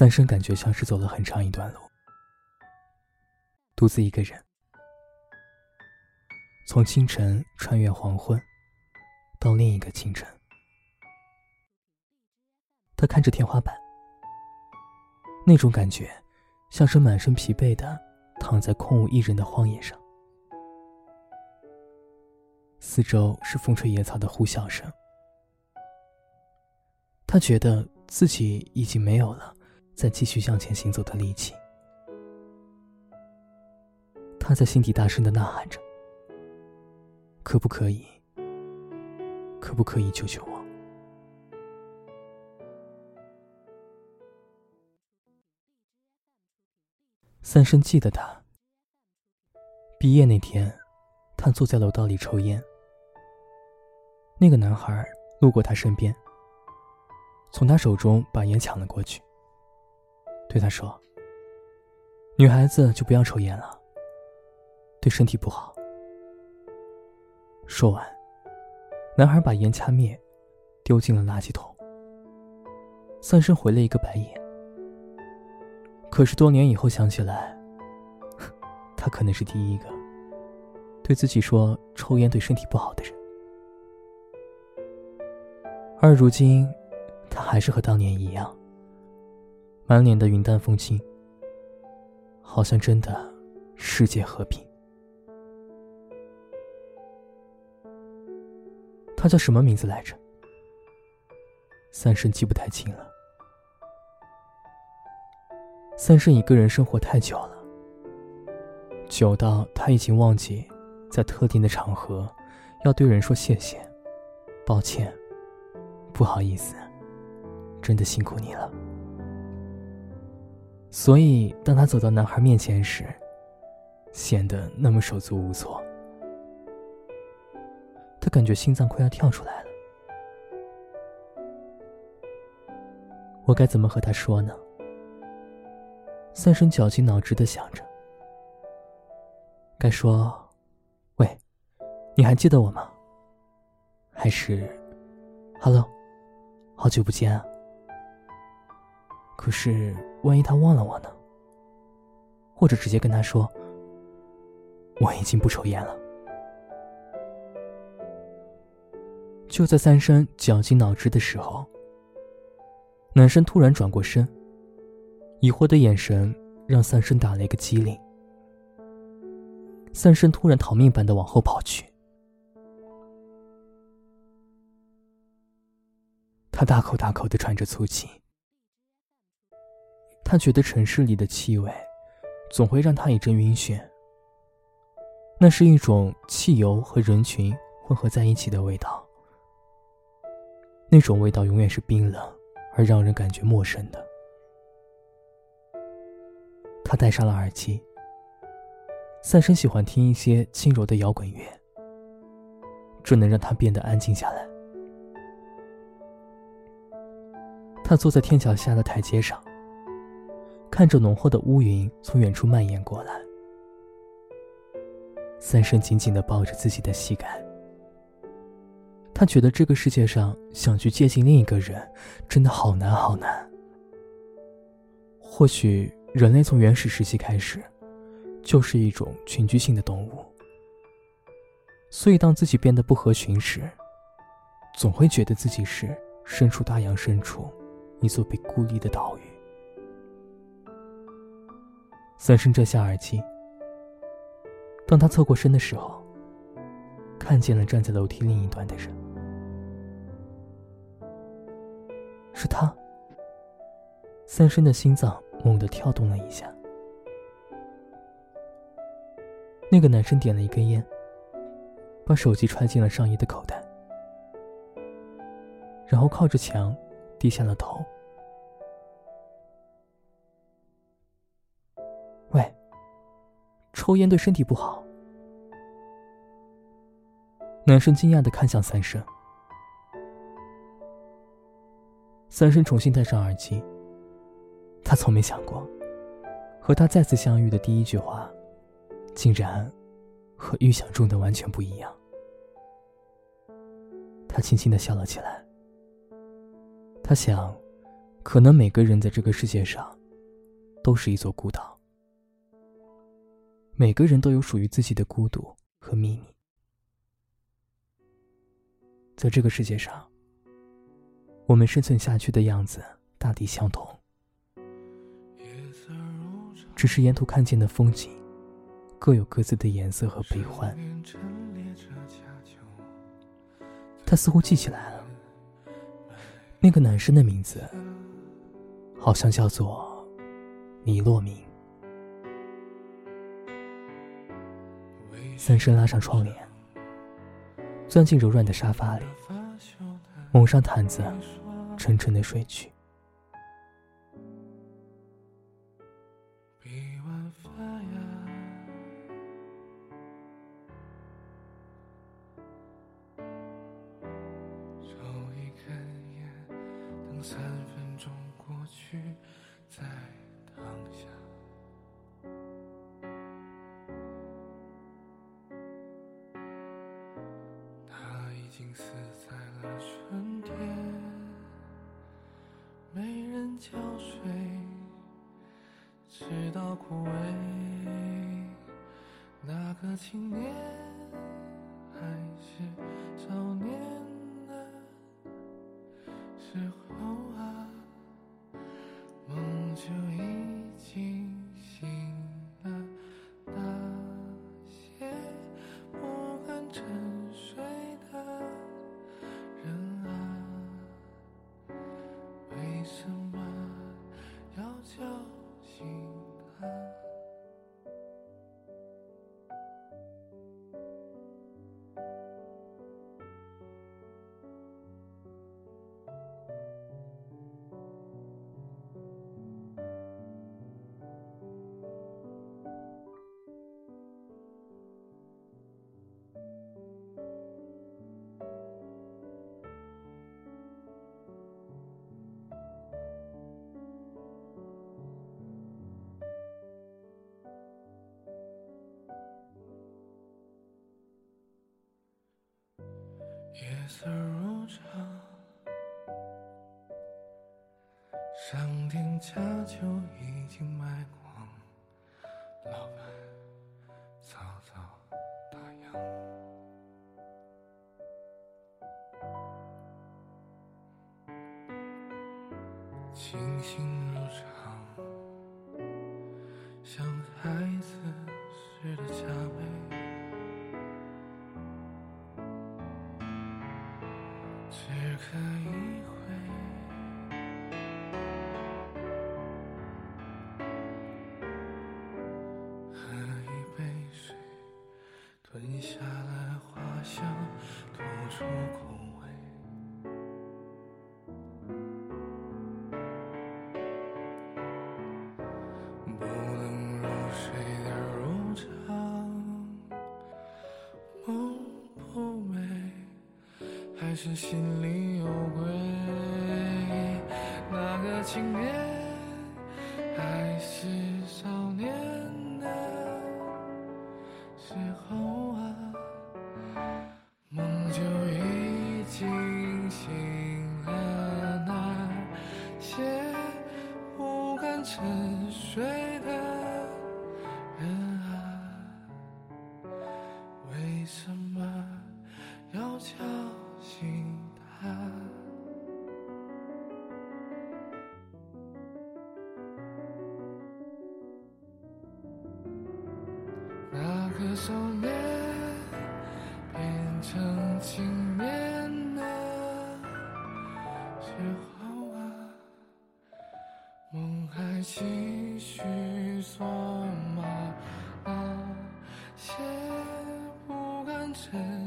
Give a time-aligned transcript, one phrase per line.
[0.00, 1.80] 三生感觉像是走了很长一段路，
[3.76, 4.42] 独自一个人，
[6.66, 8.40] 从清晨穿越黄昏，
[9.38, 10.26] 到另一个清晨。
[12.96, 13.78] 他看着天花板，
[15.46, 16.10] 那种感觉，
[16.70, 18.00] 像是满身疲惫的
[18.40, 20.00] 躺在空无一人的荒野上，
[22.78, 24.90] 四周是风吹野草的呼啸声。
[27.26, 29.54] 他觉得自己已经没有了
[30.00, 31.52] 再继续向前行走的力气，
[34.40, 35.78] 他在心底大声的呐喊着
[37.44, 38.06] ：“可不可以？
[39.60, 40.64] 可不可以救救我？”
[47.42, 48.42] 三生记得他。
[49.98, 50.74] 毕业那天，
[51.36, 52.64] 他坐在楼道里抽烟。
[54.38, 55.06] 那个男孩
[55.42, 56.16] 路过他身边，
[57.52, 59.20] 从他手中把烟抢了过去，
[60.50, 61.00] 对他说
[62.36, 63.70] ：“女孩子就不要抽烟了，
[65.00, 65.72] 对身体不好。”
[67.68, 68.04] 说完，
[69.16, 70.20] 男孩把烟掐灭，
[70.82, 71.72] 丢进了垃圾桶。
[73.20, 74.28] 三生回了一个白眼。
[76.10, 77.56] 可是多年以后想起来，
[78.96, 79.84] 他可能是第一个
[81.04, 83.14] 对自己说抽烟对身体不好的人。
[86.00, 86.68] 而如今，
[87.30, 88.52] 他还是和当年一样，
[89.90, 90.96] 满脸的云淡风轻，
[92.40, 93.28] 好像真的
[93.74, 94.64] 世界和平。
[99.16, 100.14] 他叫什么名字来着？
[101.90, 103.04] 三生记不太清了。
[105.96, 107.58] 三生一个人生活太久了，
[109.08, 110.68] 久到他已经忘记，
[111.10, 112.32] 在特定的场合，
[112.84, 113.76] 要对人说谢谢、
[114.64, 115.12] 抱歉、
[116.12, 116.76] 不好意思，
[117.82, 118.70] 真的辛苦你了。
[120.90, 123.04] 所以，当他走到男孩面前时，
[124.12, 125.80] 显得那么手足无措。
[128.20, 129.70] 他感觉心脏快要跳出来了。
[133.44, 134.52] 我该怎么和他说呢？
[136.34, 137.84] 三生绞尽脑汁的想着，
[139.78, 140.32] 该说
[141.16, 141.38] ：“喂，
[142.16, 142.90] 你还记得我吗？”
[144.12, 144.68] 还是
[145.60, 145.84] “Hello，
[146.74, 147.44] 好久不见啊。”
[149.36, 151.10] 可是万一他忘了我呢？
[152.54, 153.50] 或者直接跟他说
[155.00, 155.96] ：“我已经不抽烟了。”
[159.48, 161.66] 就在三生绞尽脑汁的时候，
[163.14, 164.28] 男生突然转过身。
[165.40, 166.34] 疑惑的眼神
[166.66, 167.98] 让三生打了一个激灵，
[169.94, 171.86] 三生突然逃命般的往后跑去，
[176.52, 178.06] 他大口大口的喘着粗气，
[180.30, 181.68] 他觉得城市里的气味
[182.52, 183.82] 总会让他一阵晕眩，
[185.40, 187.52] 那是一种汽油和人群
[187.82, 189.04] 混合在一起的味道，
[190.88, 192.22] 那种味道永远是冰冷
[192.76, 194.06] 而让人感觉陌生的。
[196.84, 197.82] 他戴上了耳机。
[199.22, 201.42] 三生喜欢听一些轻柔的摇滚乐，
[203.02, 204.46] 这能让他变得安静下来。
[207.82, 209.42] 他坐在天桥下的台阶上，
[210.70, 213.12] 看着浓厚的乌云从远处蔓延过来。
[215.38, 217.42] 三生紧紧的抱着自己的膝盖，
[219.14, 221.86] 他觉得这个世界上想去接近另一个人，
[222.28, 223.50] 真的好难好难。
[225.18, 225.92] 或许。
[226.12, 227.62] 人类从原始时期开始，
[228.42, 230.26] 就是一种群居性的动物。
[231.88, 233.60] 所以，当自己变得不合群时，
[234.76, 237.48] 总会觉得自己是身处大洋深处，
[238.00, 239.19] 一座被孤立的岛屿。
[242.22, 243.18] 三生摘下耳机，
[244.86, 246.04] 当他侧过身的时候，
[247.18, 248.94] 看见了站在楼梯另一端的人，
[252.34, 252.70] 是他。
[254.26, 255.18] 三生的心脏。
[255.42, 256.54] 猛地跳动了一下，
[259.72, 260.84] 那个男生点了一根烟，
[262.04, 263.64] 把手机揣进了上衣的口袋，
[265.86, 266.76] 然后靠着墙，
[267.18, 267.82] 低下了头。
[273.80, 274.84] 抽烟对身体不好。
[277.64, 279.02] 男生惊讶的看向三生，
[282.28, 283.64] 三生重新戴上耳机。
[284.84, 285.66] 他从没想过，
[286.60, 288.30] 和他再次相遇的第一句话，
[289.14, 289.66] 竟然
[290.36, 291.90] 和预想中的完全不一样。
[294.28, 295.42] 他轻轻的笑了起来。
[297.02, 297.56] 他想，
[298.22, 299.90] 可能每个人在这个世界上，
[300.84, 301.79] 都是一座孤岛。
[303.80, 306.26] 每个人都有属于自己的孤独和秘密。
[309.16, 310.06] 在这个世界上，
[311.46, 312.84] 我们生存下去的样子
[313.16, 313.88] 大抵相同，
[316.76, 318.10] 只是沿途看见的风景，
[318.98, 320.76] 各有各自的颜色和悲欢。
[324.04, 325.04] 他似乎记起来了，
[326.58, 327.66] 那个男生的名字，
[328.98, 330.06] 好像叫做
[330.84, 331.49] 尼洛明。
[335.42, 336.36] 三生拉上窗帘。
[337.88, 339.04] 钻进柔软的沙发里，
[340.32, 341.02] 蒙上毯子，
[341.78, 342.70] 沉沉的睡去。
[368.74, 368.92] 死
[369.28, 370.54] 在了春天，
[372.92, 374.18] 没人浇水，
[376.08, 377.10] 直到枯萎。
[379.46, 380.54] 那个青年
[381.92, 382.00] 还
[382.38, 382.62] 是
[383.16, 383.68] 少年
[384.46, 384.52] 的
[386.38, 386.70] 时
[443.90, 444.80] 色如常，
[448.48, 449.34] 商店家
[449.64, 449.76] 酒
[450.20, 451.20] 已经卖光，
[452.66, 452.98] 老板
[454.20, 454.74] 早早
[455.50, 455.92] 打烊，
[463.12, 463.84] 清醒
[464.14, 464.40] 如常，
[466.84, 467.04] 像
[467.42, 467.50] 孩
[467.80, 467.96] 子
[485.52, 487.24] 吞下了花香，
[487.92, 487.98] 吐
[488.30, 488.78] 出口
[489.18, 489.26] 味，
[496.06, 497.04] 不能入
[497.34, 497.42] 睡
[497.82, 498.62] 的如常，
[501.26, 501.28] 梦
[501.98, 502.54] 不美，
[503.98, 505.24] 还是心里有
[505.58, 505.66] 鬼。
[507.72, 508.22] 那个。
[508.22, 508.62] 青年
[510.14, 510.86] 还是
[522.80, 522.96] 些
[524.16, 525.04] 不敢沉
[525.50, 525.84] 睡
[526.20, 526.32] 的
[527.78, 527.88] 人
[528.22, 528.32] 啊，
[530.72, 531.60] 为什么
[532.72, 533.14] 要叫
[533.80, 534.26] 醒
[534.80, 534.88] 他？
[543.92, 545.12] 那个少年
[546.72, 548.69] 变成青年
[554.92, 555.80] 继续
[556.42, 556.66] 说
[557.36, 557.44] 吗？
[558.24, 558.32] 那
[559.36, 559.52] 些
[560.66, 561.79] 不敢沉。